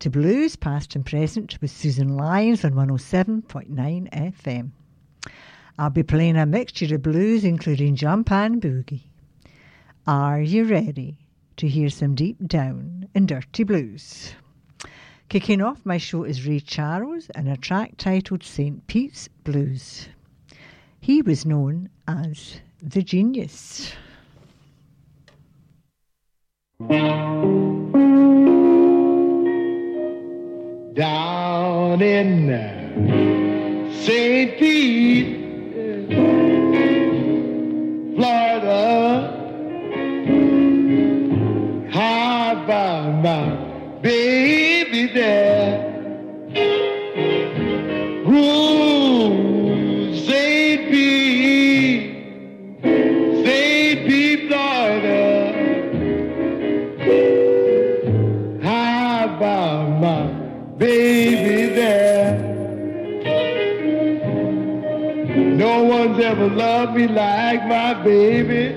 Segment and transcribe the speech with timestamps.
[0.00, 4.70] to Blues, past and present, with Susan Lyons on 107.9 FM.
[5.78, 9.02] I'll be playing a mixture of blues, including jump and boogie.
[10.06, 11.18] Are you ready
[11.58, 14.34] to hear some deep down and dirty blues?
[15.28, 18.86] Kicking off my show is Ray Charles and a track titled St.
[18.86, 20.08] Pete's Blues.
[21.00, 23.92] He was known as the genius.
[30.92, 32.48] Down in
[33.92, 34.58] St.
[34.58, 35.36] Pete,
[38.16, 39.36] Florida,
[41.92, 45.49] how about my baby there?
[66.80, 68.74] Loved me like my baby.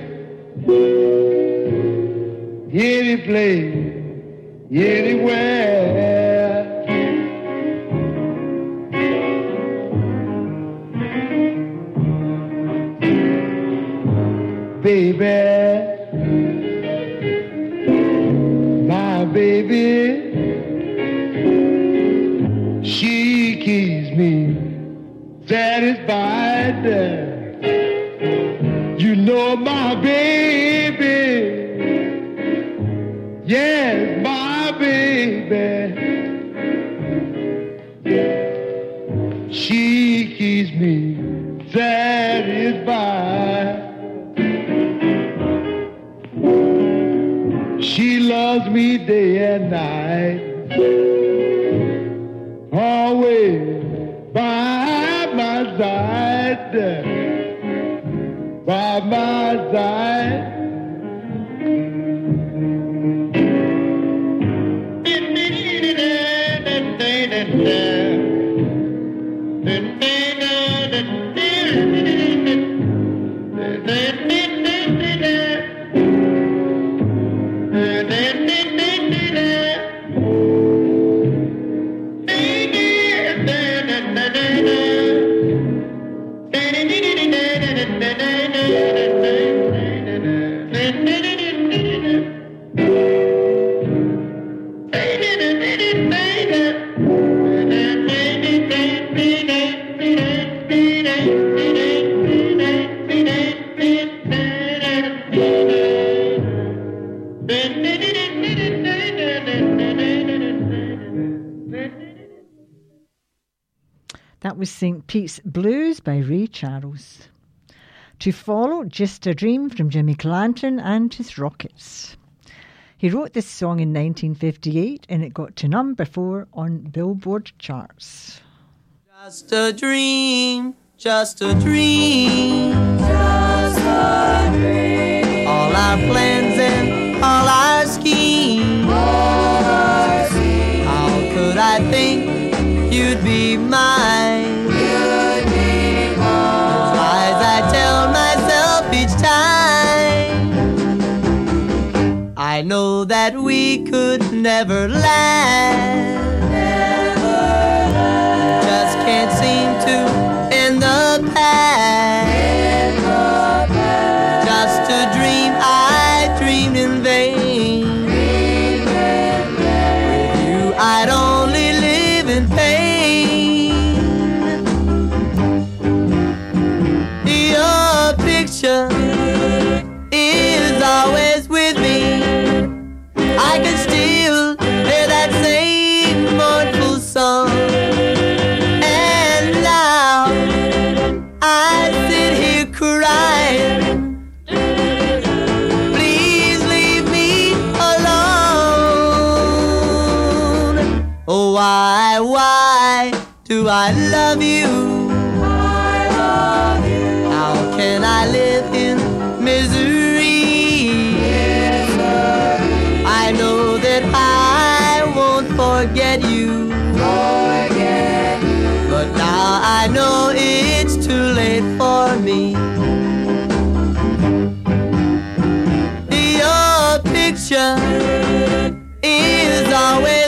[2.70, 3.16] Any
[4.70, 6.03] anywhere.
[42.44, 43.80] Satisfied.
[47.82, 50.40] She loves me day and night.
[52.72, 53.84] Always
[54.32, 57.04] by my side.
[58.66, 60.53] By my side.
[115.26, 115.52] St.
[115.52, 117.28] Blues by Ray Charles.
[118.20, 122.16] To follow, Just a Dream from Jimmy Clanton and his Rockets.
[122.96, 128.40] He wrote this song in 1958 and it got to number four on Billboard charts.
[129.24, 132.72] Just a dream, just a dream.
[132.98, 135.46] Just a dream.
[135.46, 136.43] All our plans
[153.04, 156.14] that we could never last.
[203.54, 204.68] Do I love you?
[207.34, 208.96] How can I live in
[209.48, 210.40] misery?
[213.22, 216.50] I know that I won't forget you.
[218.92, 219.46] But now
[219.78, 222.40] I know it's too late for me.
[226.40, 226.86] Your
[227.18, 227.74] picture
[229.02, 230.23] is always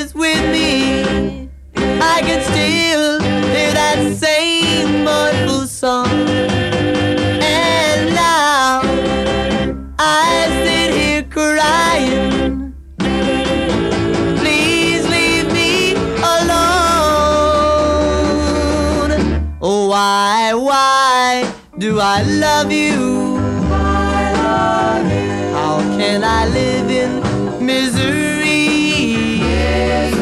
[22.08, 23.36] I love you?
[23.68, 25.54] I love you.
[25.56, 29.16] How can I live in misery?
[29.42, 30.20] misery.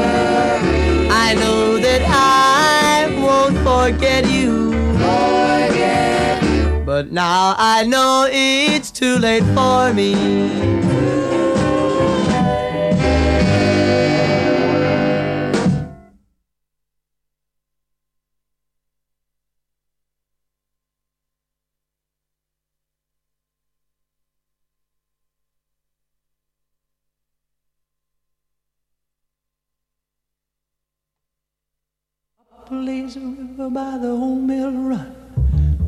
[1.10, 4.72] I know that I won't forget you.
[4.94, 6.82] Forget you.
[6.86, 11.23] But now I know it's too late for me.
[33.04, 35.14] Lazy river by the old mill run.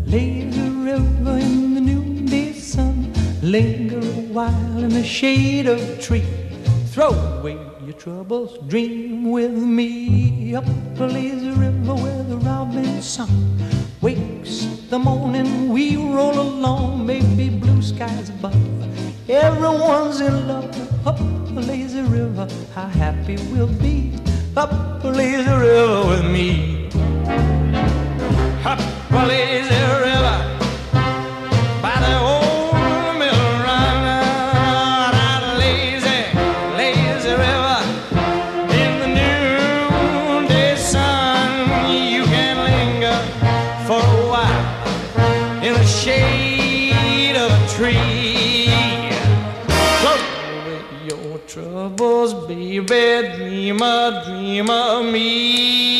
[0.05, 3.11] Lazy river in the noonday sun.
[3.41, 6.27] Linger a while in the shade of a tree.
[6.93, 10.55] Throw away your troubles, dream with me.
[10.55, 10.67] Up
[10.97, 13.59] the lazy river where the robin song
[14.03, 15.71] wakes the morning.
[15.71, 18.61] We roll along, maybe blue skies above.
[19.31, 21.07] Everyone's in love.
[21.07, 21.19] Up
[21.55, 24.13] the lazy river, how happy we'll be
[24.55, 26.86] up a lazy river with me.
[28.69, 28.75] A
[29.29, 30.39] lazy river
[31.81, 32.75] by the old
[33.17, 34.05] mill run.
[35.15, 36.21] Out lazy,
[36.77, 37.81] lazy river
[38.75, 41.49] in the noonday sun.
[42.13, 43.19] You can linger
[43.87, 48.67] for a while in the shade of a tree.
[50.01, 50.19] Throw
[50.59, 52.83] away your troubles, baby.
[53.37, 55.96] Dream a dream of me.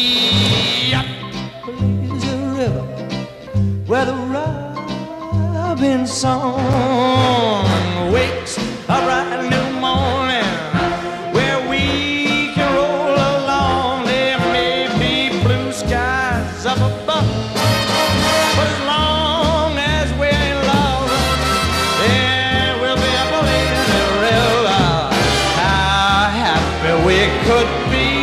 [3.97, 4.13] Where the
[5.55, 6.53] robin song
[8.13, 10.51] wakes a bright new morning
[11.33, 14.05] where we can roll along.
[14.05, 17.31] There may be blue skies up above,
[18.57, 21.09] but as long as we're in love,
[22.03, 24.85] there will be a lazy river.
[24.93, 25.09] Uh,
[25.57, 27.19] how happy we
[27.49, 28.16] could be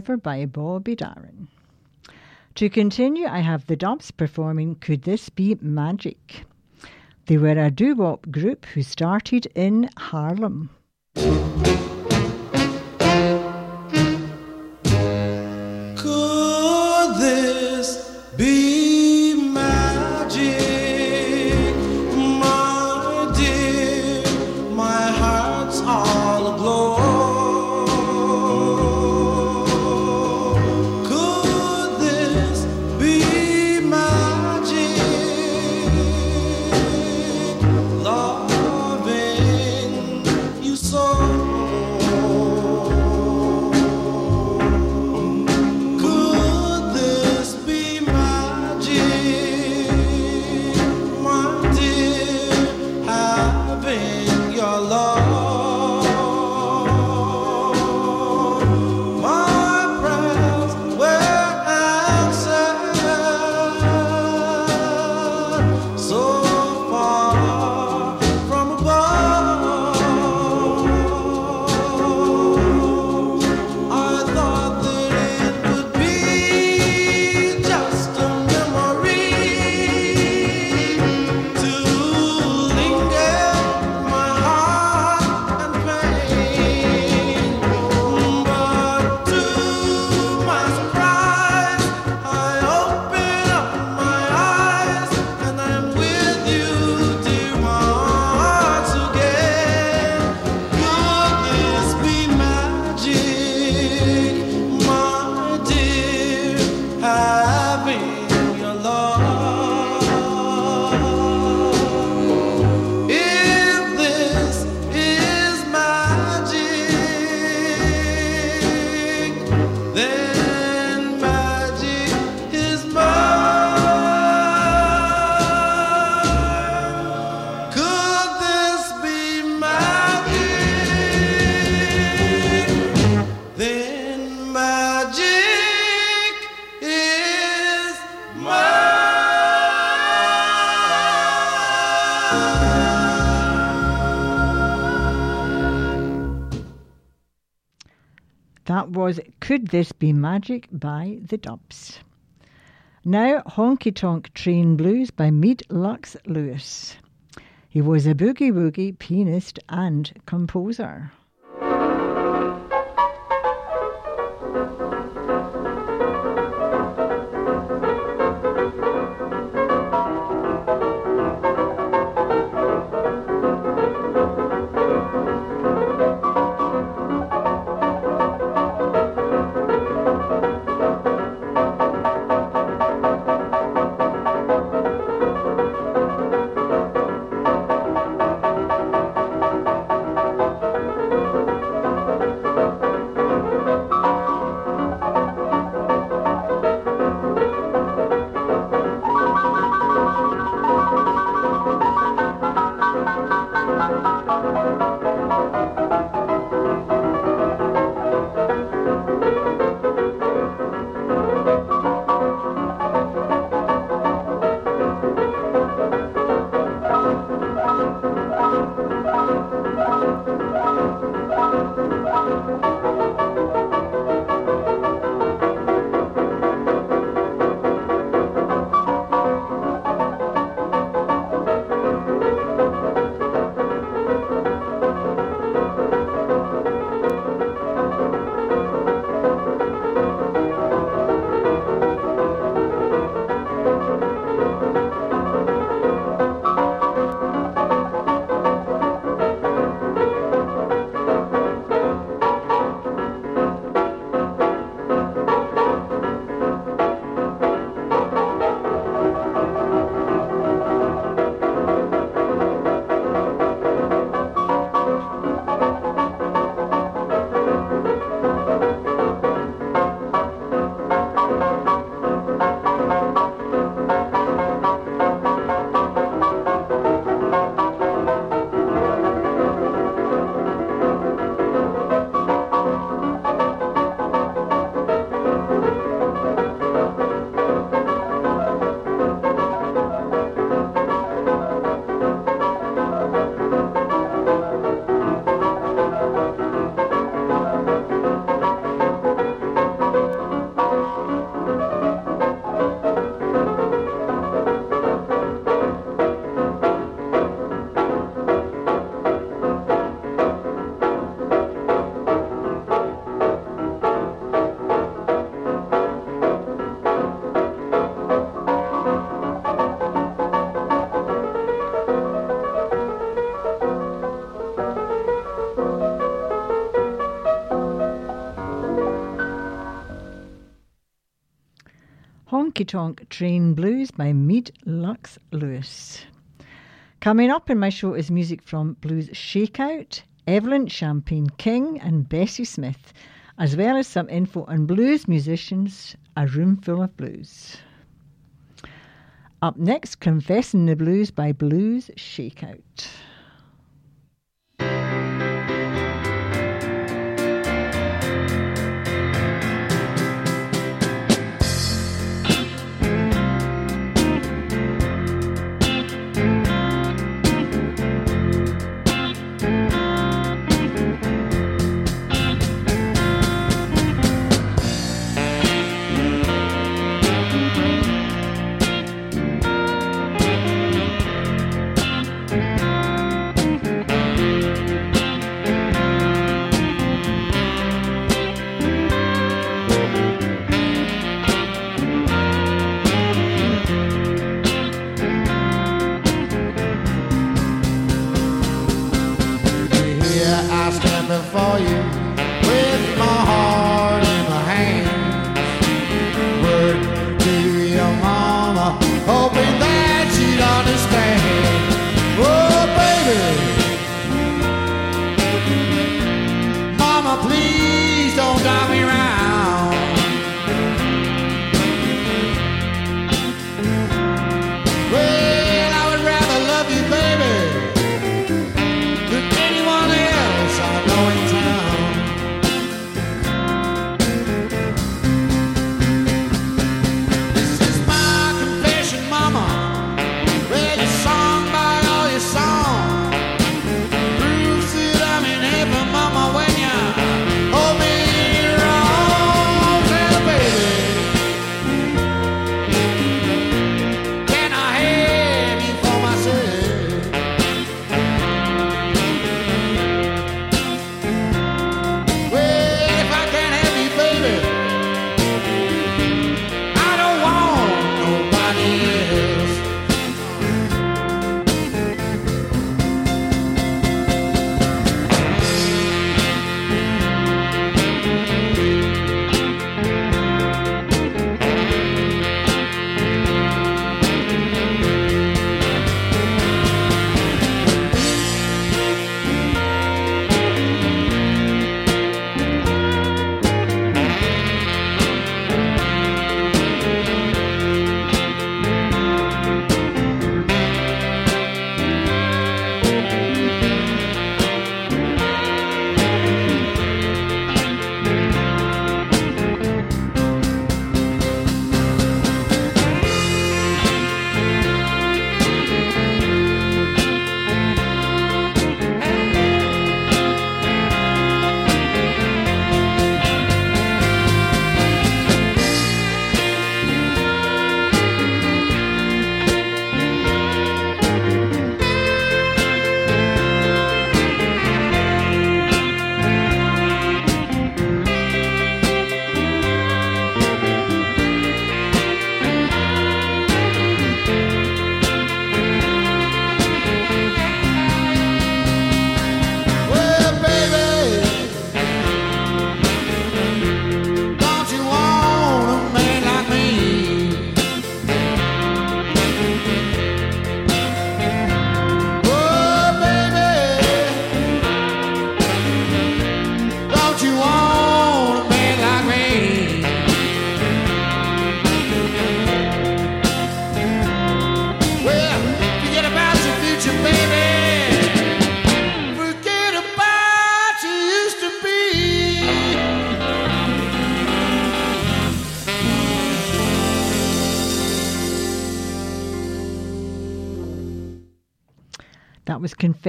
[0.00, 1.48] By Bobby Darin.
[2.54, 6.44] To continue, I have the Dubs performing Could This Be Magic?
[7.26, 10.70] They were a doo wop group who started in Harlem.
[149.70, 152.00] This Be Magic by the Dubs.
[153.04, 156.96] Now, Honky Tonk Train Blues by Meade Lux Lewis.
[157.68, 161.12] He was a boogie woogie pianist and composer.
[332.70, 336.04] Tonk Train Blues by Meade Lux Lewis.
[337.00, 342.44] Coming up in my show is music from Blues Shakeout, Evelyn Champagne King, and Bessie
[342.44, 342.92] Smith,
[343.40, 347.56] as well as some info on blues musicians, a room full of blues.
[349.42, 352.86] Up next, Confessing the Blues by Blues Shakeout.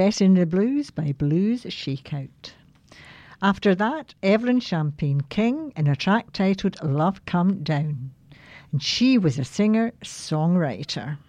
[0.02, 2.54] Confess in the Blues by Blues Shakeout.
[3.40, 8.10] After that, Evelyn Champagne King in a track titled Love Come Down.
[8.72, 11.20] And she was a singer songwriter.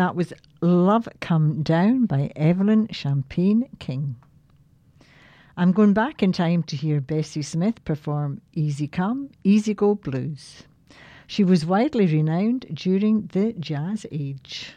[0.00, 0.32] That was
[0.62, 4.16] Love Come Down by Evelyn Champagne King.
[5.58, 10.62] I'm going back in time to hear Bessie Smith perform Easy Come, Easy Go Blues.
[11.26, 14.72] She was widely renowned during the Jazz Age.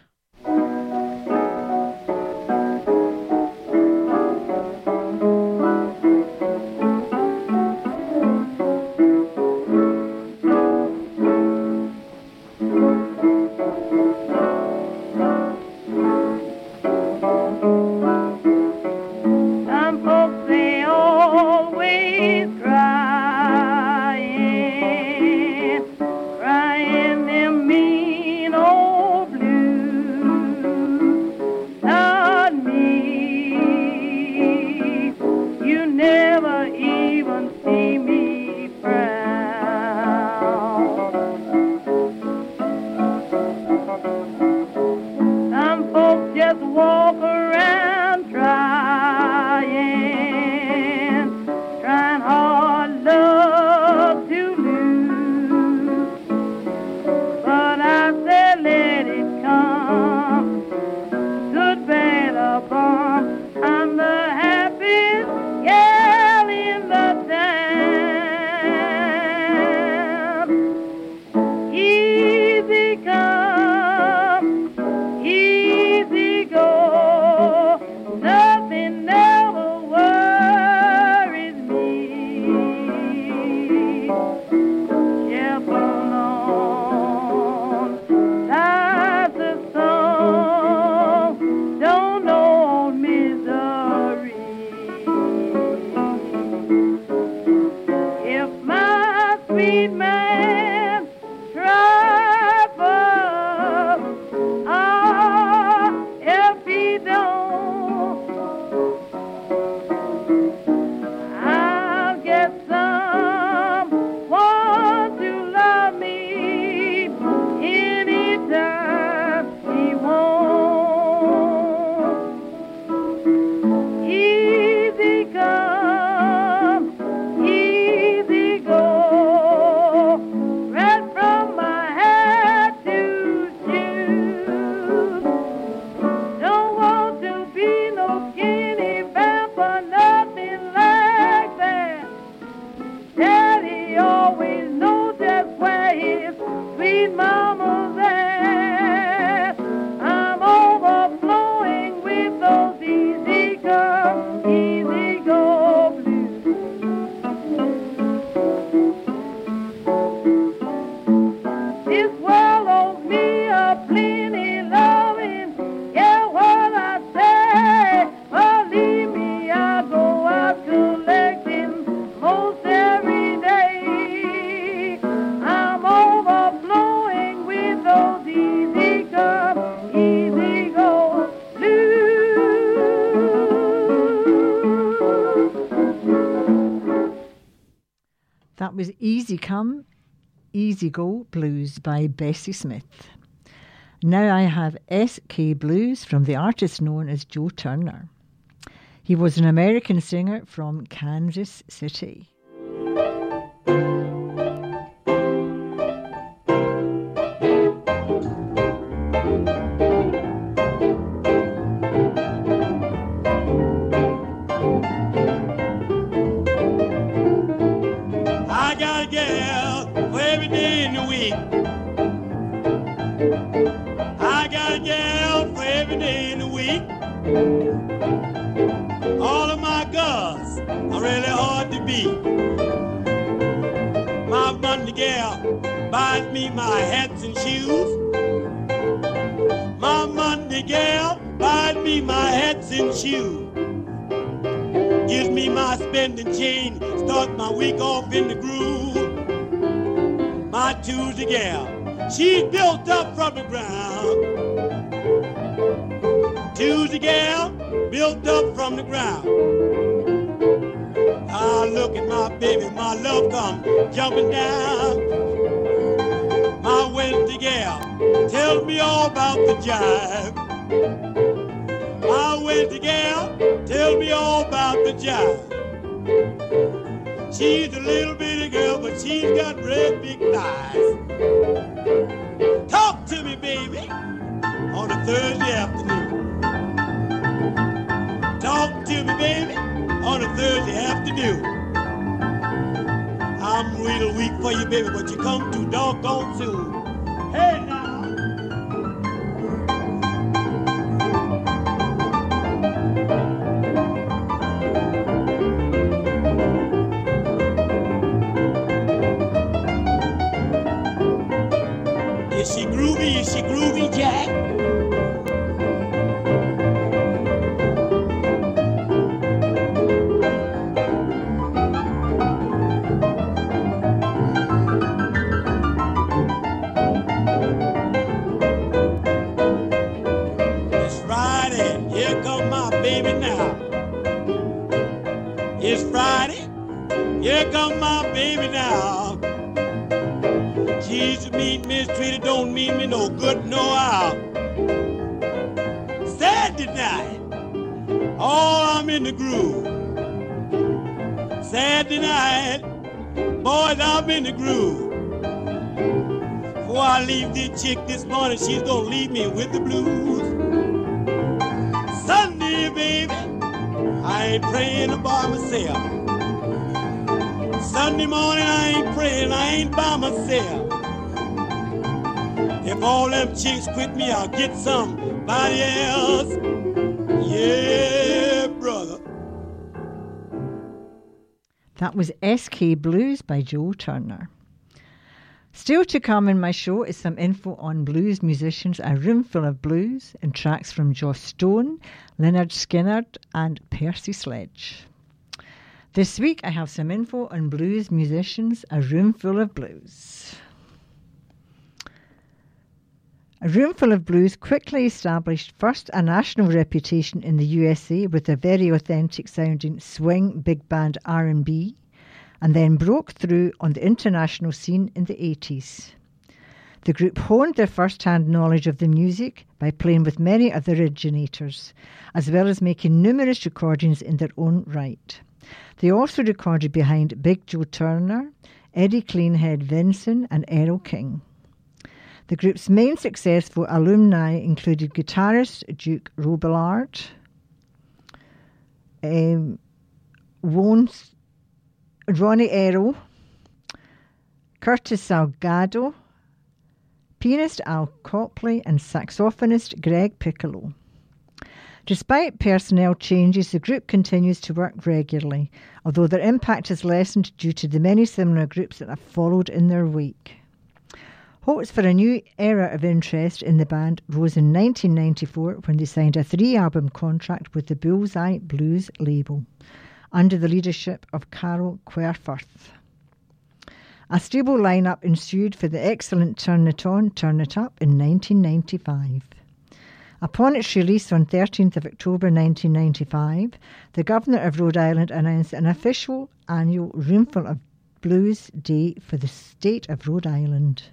[189.33, 189.85] Easy Come,
[190.53, 193.07] Easy Go Blues by Bessie Smith.
[194.03, 198.09] Now I have SK Blues from the artist known as Joe Turner.
[199.01, 202.29] He was an American singer from Kansas City.
[227.25, 227.31] All
[229.49, 232.21] of my girls are really hard to beat.
[234.27, 235.39] My Monday gal
[235.89, 237.97] buys me my hats and shoes.
[239.79, 243.47] My Monday gal buys me my hats and shoes.
[245.07, 248.97] Gives me my spending change, starts my week off in the groove.
[250.51, 254.32] My Tuesday gal, she's built up from the ground.
[256.63, 257.49] Tuesday gal,
[257.91, 259.27] built up from the ground.
[261.29, 264.95] I look at my baby, my love come jumping down.
[266.61, 267.81] My Wednesday gal,
[268.29, 270.33] tell me all about the jive.
[271.99, 275.43] My Wednesday gal, tell me all about the jive.
[277.37, 280.95] She's a little bitty girl, but she's got red big thighs.
[282.71, 286.02] Talk to me, baby, on a Thursday afternoon.
[289.23, 291.45] Baby, on a Thursday afternoon.
[293.41, 296.73] I'm real weak for you, baby, but you come too doggone soon.
[297.31, 297.82] Hey now.
[341.63, 344.11] She's mistreated, don't mean me no good, no how.
[346.05, 347.19] Saturday night,
[348.19, 349.63] oh, I'm in the groove.
[351.45, 352.63] Saturday night,
[353.43, 354.91] boys, I'm in the groove.
[356.53, 360.21] Before I leave this chick this morning, she's gonna leave me with the blues.
[362.05, 363.13] Sunday, baby,
[364.03, 365.77] I ain't praying by myself.
[367.63, 370.62] Sunday morning, I ain't praying, I ain't by myself.
[372.65, 376.33] If all them chicks quit me, I'll get somebody else.
[377.27, 378.99] Yeah, brother.
[381.75, 384.29] That was SK Blues by Joe Turner.
[385.51, 389.43] Still to come in my show is some info on blues musicians, a room full
[389.43, 391.79] of blues, and tracks from Joss Stone,
[392.17, 394.85] Lynyrd Skynyrd, and Percy Sledge.
[395.93, 400.35] This week I have some info on blues musicians, a room full of blues.
[403.45, 408.37] A Roomful of Blues quickly established first a national reputation in the USA with a
[408.37, 411.75] very authentic sounding swing big band R&B
[412.41, 415.91] and then broke through on the international scene in the 80s.
[416.85, 420.81] The group honed their first-hand knowledge of the music by playing with many of the
[420.81, 421.73] originators,
[422.15, 425.19] as well as making numerous recordings in their own right.
[425.79, 428.31] They also recorded behind Big Joe Turner,
[428.73, 431.19] Eddie Cleanhead Vinson, and Earl King.
[432.33, 436.99] The group's main successful alumni included guitarist Duke Robillard,
[439.03, 439.59] um,
[440.41, 440.89] Ronnie
[442.49, 442.95] Earl,
[444.61, 445.93] Curtis Salgado,
[447.19, 450.73] pianist Al Copley, and saxophonist Greg Piccolo.
[451.85, 455.51] Despite personnel changes, the group continues to work regularly,
[455.85, 459.67] although their impact has lessened due to the many similar groups that have followed in
[459.67, 460.37] their wake.
[461.45, 465.83] Hopes for a new era of interest in the band rose in 1994 when they
[465.83, 469.43] signed a three album contract with the Bullseye Blues label
[470.13, 472.71] under the leadership of Carol Querforth.
[474.09, 479.23] A stable lineup ensued for the excellent Turn It On, Turn It Up in 1995.
[480.21, 483.55] Upon its release on 13th of October 1995,
[483.91, 487.59] the Governor of Rhode Island announced an official annual Roomful of
[487.99, 490.83] Blues Day for the state of Rhode Island.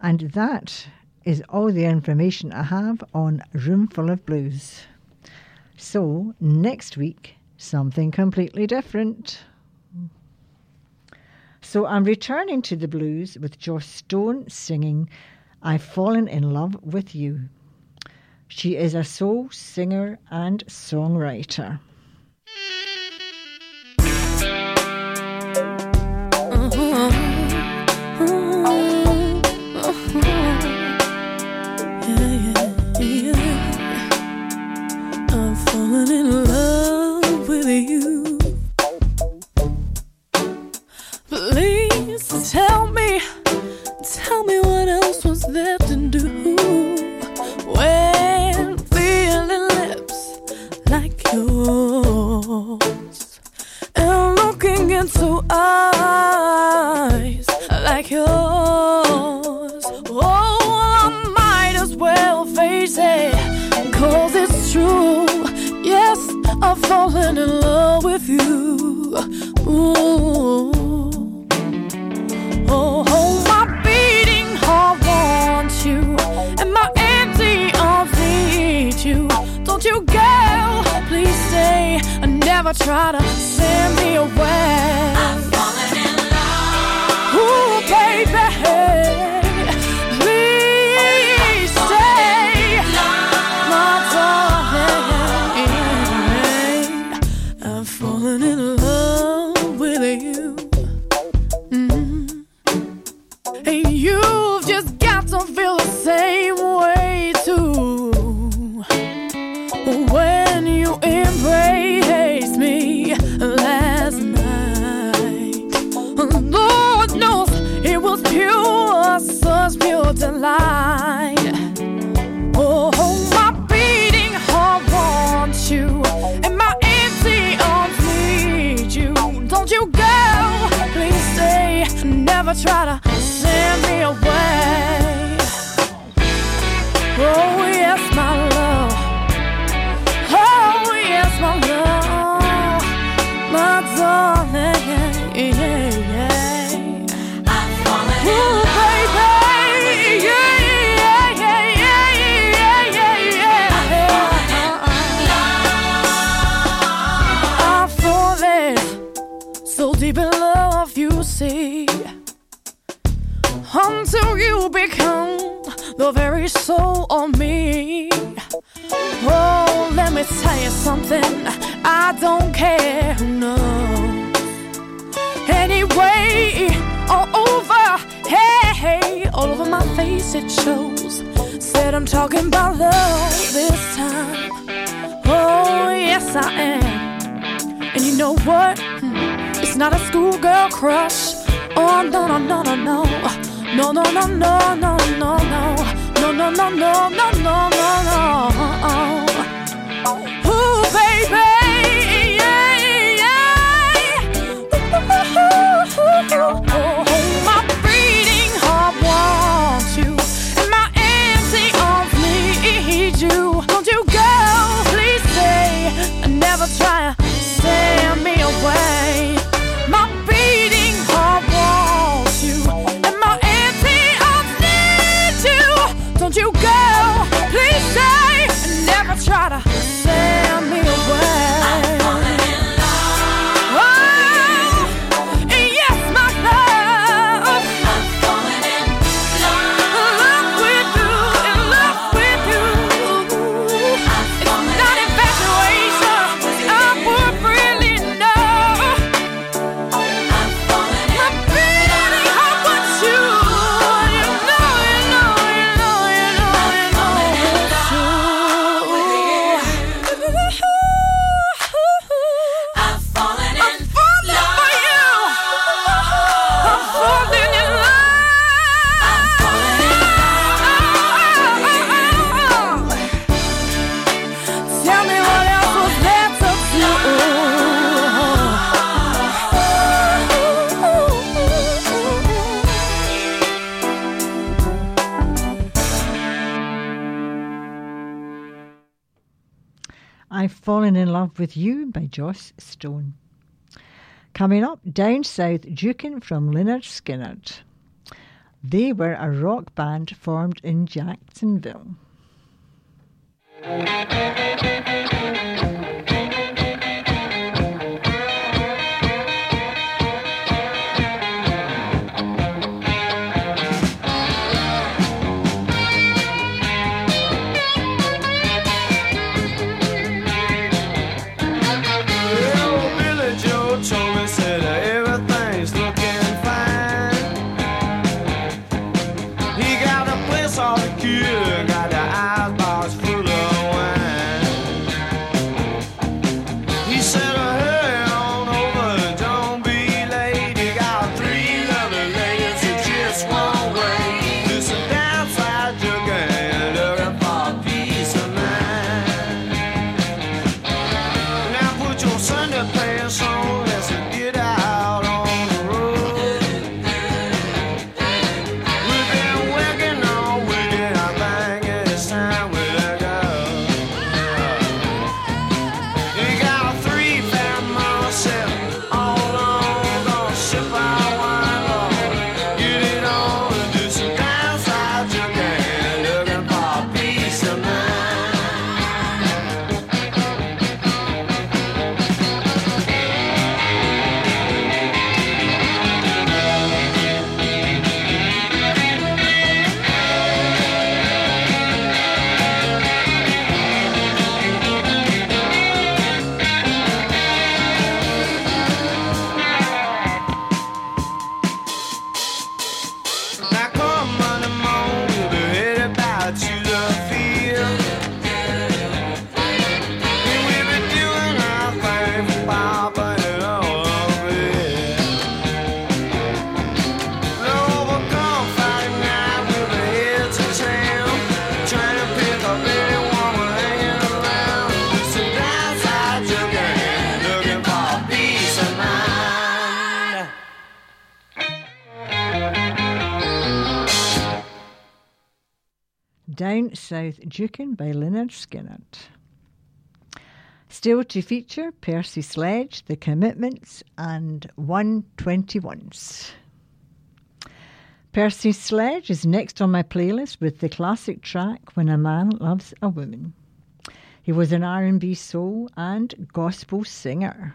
[0.00, 0.86] And that
[1.24, 4.82] is all the information I have on Roomful of Blues.
[5.76, 9.40] So, next week, something completely different.
[11.60, 15.08] So, I'm returning to the blues with Joss Stone singing
[15.62, 17.48] I've Fallen in Love with You.
[18.46, 21.80] She is a soul singer and songwriter.
[26.68, 27.08] Mm-hmm.
[28.18, 28.47] Mm-hmm.
[82.68, 84.68] never try to send me away.
[186.28, 187.92] yes I am.
[187.94, 188.78] And you know what?
[189.62, 191.34] It's not a schoolgirl crush.
[191.76, 193.02] Oh no no no no no
[193.74, 195.36] no no no no no no no
[196.20, 197.77] no no no no no no
[291.18, 293.14] Love with You by Joss Stone.
[294.34, 297.58] Coming up, down south, Jukin' from Lynyrd Skynyrd.
[298.62, 301.96] They were a rock band formed in Jacksonville.
[436.58, 439.06] Down South Jukin' by Lynyrd Skynyrd.
[440.68, 446.32] Still to feature Percy Sledge, The Commitments, and 121s.
[448.12, 452.74] Percy Sledge is next on my playlist with the classic track When a Man Loves
[452.82, 453.34] a Woman.
[454.20, 457.54] He was an R&B soul and gospel singer.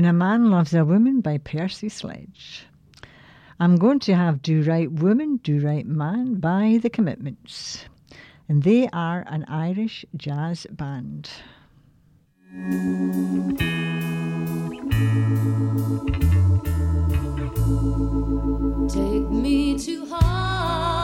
[0.00, 2.64] When a Man Loves a Woman by Percy Sledge.
[3.60, 7.84] I'm going to have Do Right Woman, Do Right Man by The Commitments.
[8.48, 11.28] And they are an Irish jazz band.
[18.88, 20.99] Take me to heart.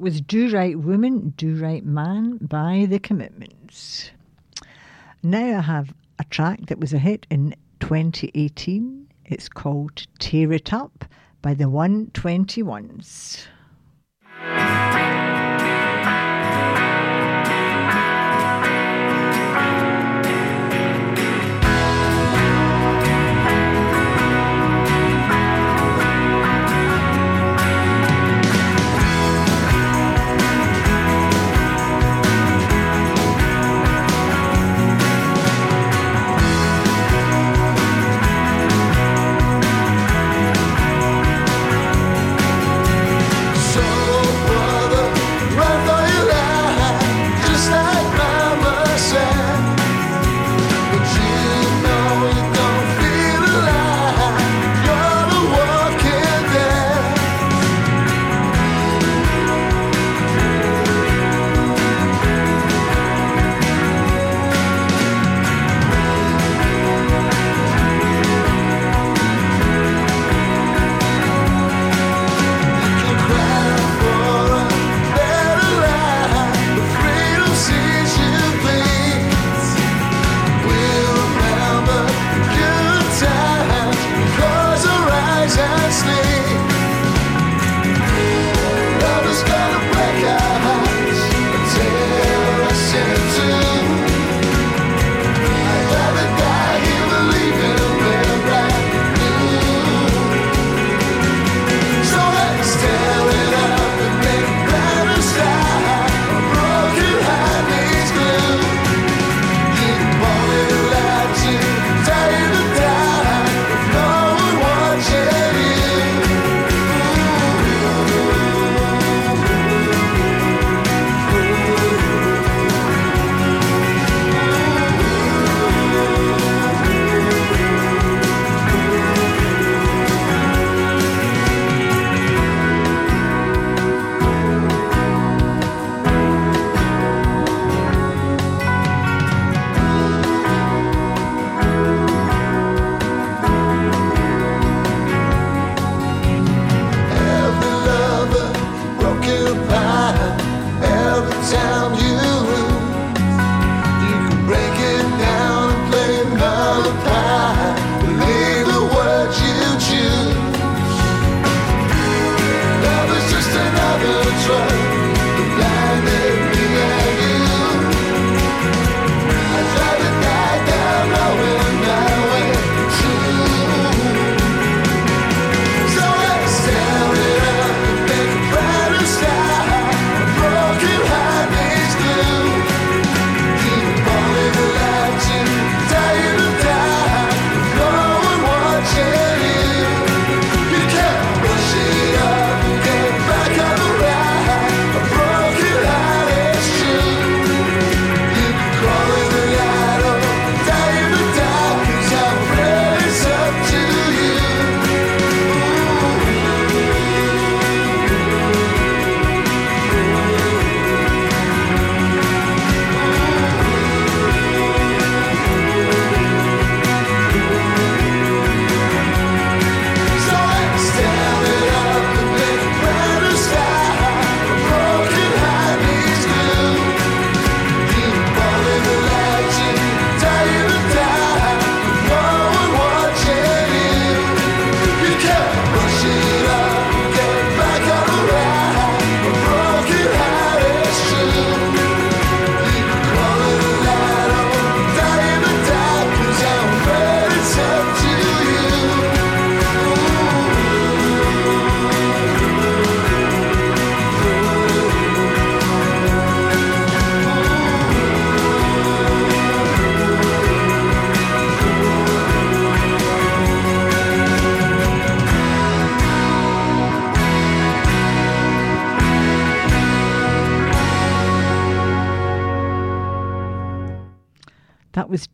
[0.00, 4.10] was Do Right Woman, Do Right Man by The Commitments.
[5.22, 9.08] Now I have a track that was a hit in 2018.
[9.24, 11.04] It's called Tear It Up
[11.42, 13.46] by the 121s.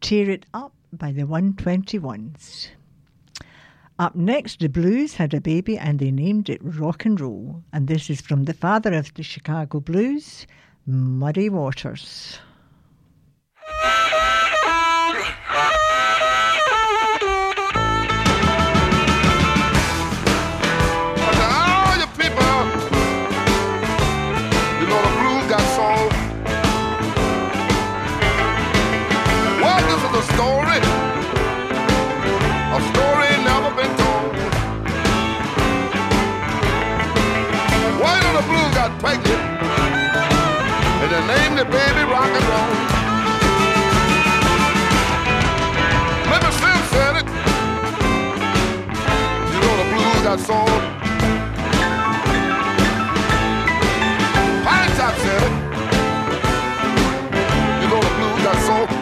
[0.05, 2.69] Tear It Up by the 121s.
[3.99, 7.63] Up next, the Blues had a baby and they named it Rock and Roll.
[7.73, 10.47] And this is from the father of the Chicago Blues,
[10.87, 12.39] Muddy Waters.
[41.05, 42.73] And they named the baby rock and roll.
[46.31, 47.27] Maybe Slim said it.
[49.53, 50.73] You know the blues got soul.
[54.65, 55.55] Pine Top said it.
[57.83, 58.94] You know the blues got soul.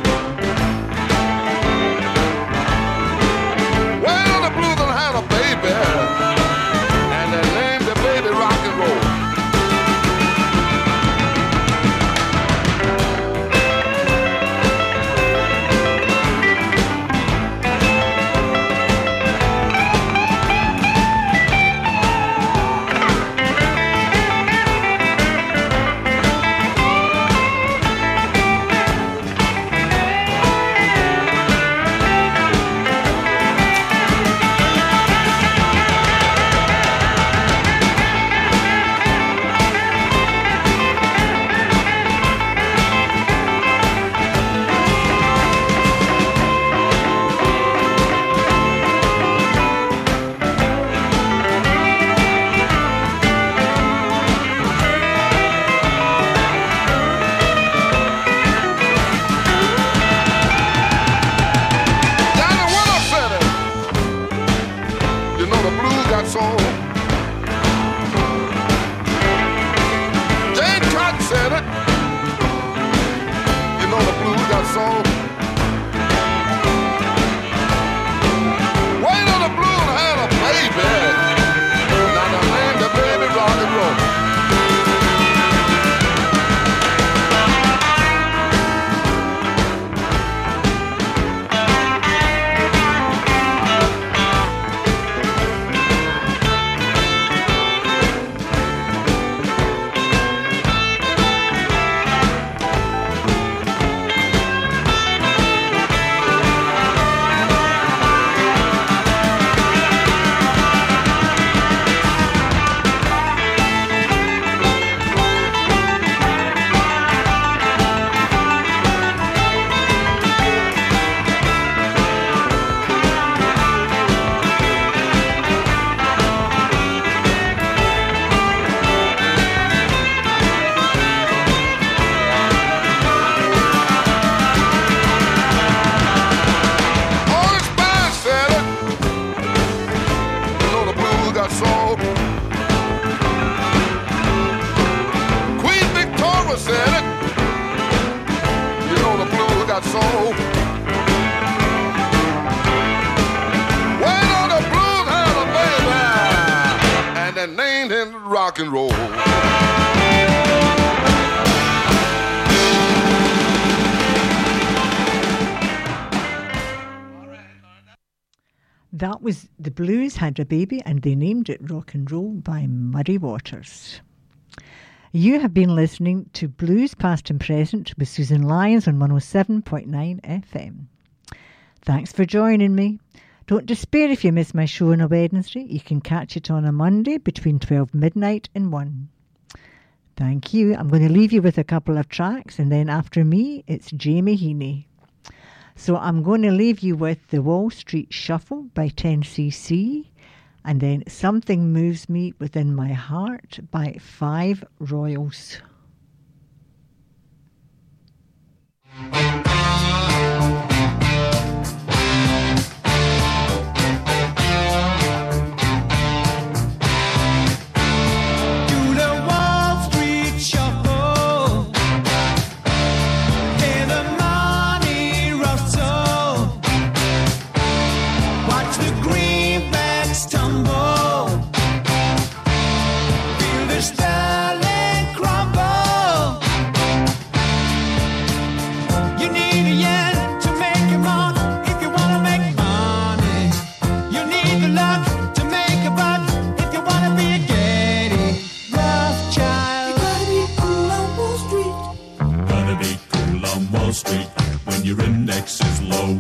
[145.63, 147.05] Queen Victoria said it.
[148.89, 150.33] You know the blues got soul.
[154.03, 155.99] When on the blues had a baby,
[157.19, 159.32] and they named him rock and roll.
[169.03, 172.69] That was The Blues Had a Baby and they named it Rock and Roll by
[172.69, 174.01] Muddy Waters.
[175.11, 180.85] You have been listening to Blues Past and Present with Susan Lyons on 107.9 FM.
[181.81, 183.01] Thanks for joining me.
[183.49, 185.65] Don't despair if you miss my show on a Wednesday.
[185.65, 189.09] You can catch it on a Monday between 12 midnight and 1.
[190.15, 190.77] Thank you.
[190.77, 193.91] I'm going to leave you with a couple of tracks and then after me, it's
[193.91, 194.85] Jamie Heaney.
[195.83, 200.07] So I'm going to leave you with the Wall Street Shuffle by 10cc
[200.65, 205.61] and then Something Moves Me Within My Heart by Five Royales.
[254.65, 256.19] when your index is low.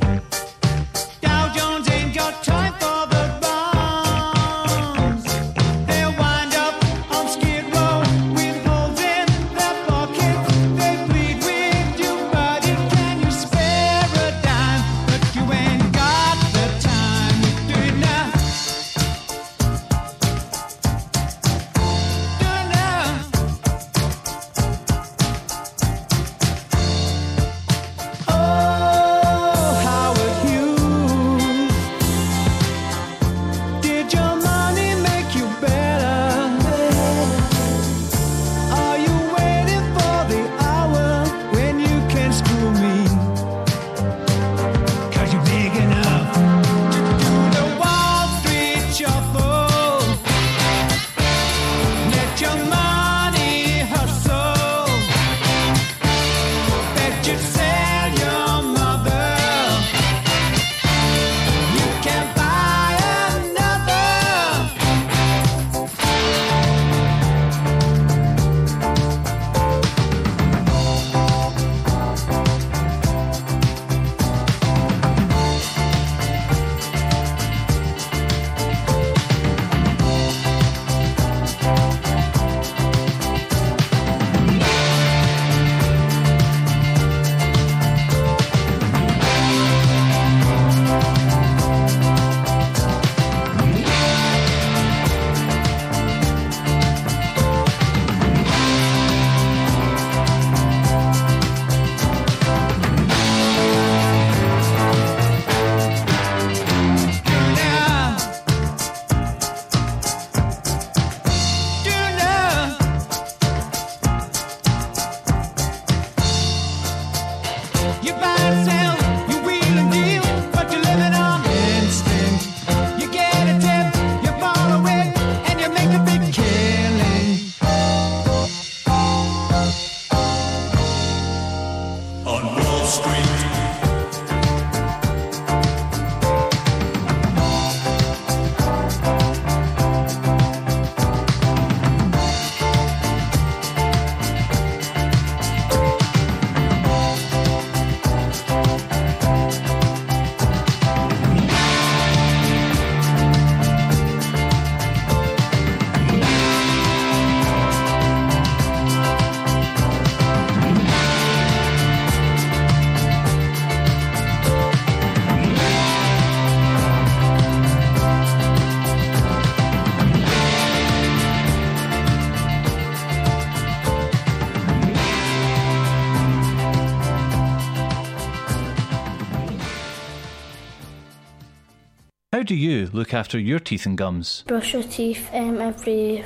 [182.52, 184.44] Do you look after your teeth and gums?
[184.46, 186.22] Brush your teeth um, every,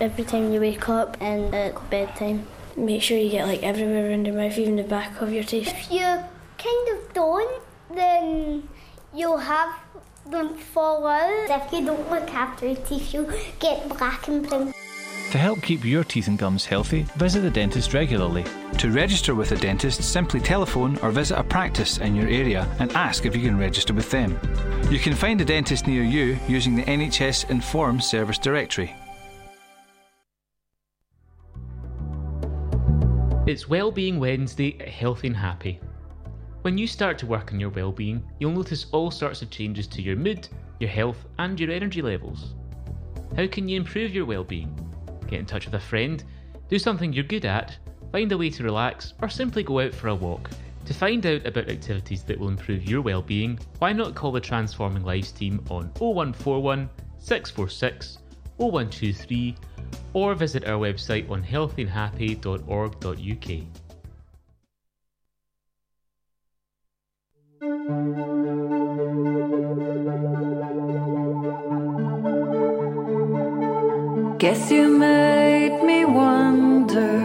[0.00, 2.48] every time you wake up and at bedtime.
[2.76, 5.68] Make sure you get like everywhere around your mouth, even the back of your teeth.
[5.68, 7.62] If you kind of don't,
[7.94, 8.68] then
[9.14, 9.72] you'll have
[10.26, 11.48] them fall out.
[11.48, 14.74] If you don't look after your teeth, you'll get black and brown.
[15.32, 18.44] To help keep your teeth and gums healthy, visit the dentist regularly.
[18.76, 22.92] To register with a dentist, simply telephone or visit a practice in your area and
[22.92, 24.38] ask if you can register with them.
[24.90, 28.94] You can find a dentist near you using the NHS Inform service directory.
[33.46, 35.80] It's Wellbeing Wednesday at Healthy and Happy.
[36.60, 40.02] When you start to work on your well-being, you'll notice all sorts of changes to
[40.02, 42.54] your mood, your health, and your energy levels.
[43.34, 44.81] How can you improve your well-being?
[45.32, 46.22] Get in touch with a friend,
[46.68, 47.78] do something you're good at,
[48.12, 50.50] find a way to relax, or simply go out for a walk.
[50.84, 55.04] To find out about activities that will improve your well-being, why not call the Transforming
[55.04, 58.18] Lives team on 0141 646
[58.58, 59.56] 0123
[60.12, 63.81] or visit our website on healthyandhappy.org.uk.
[74.42, 77.20] Guess you made me wonder,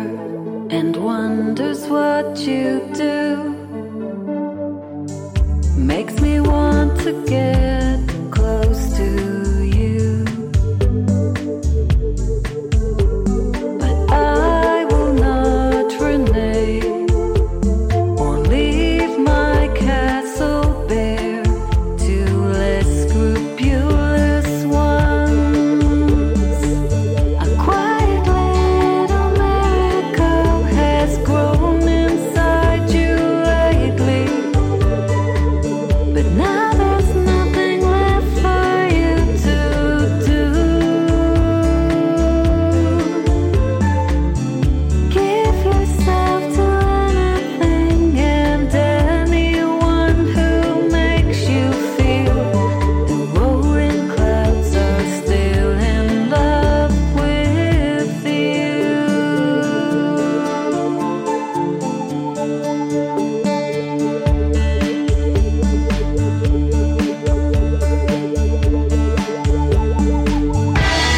[0.70, 3.56] and wonders what you do.
[5.76, 7.77] Makes me want to get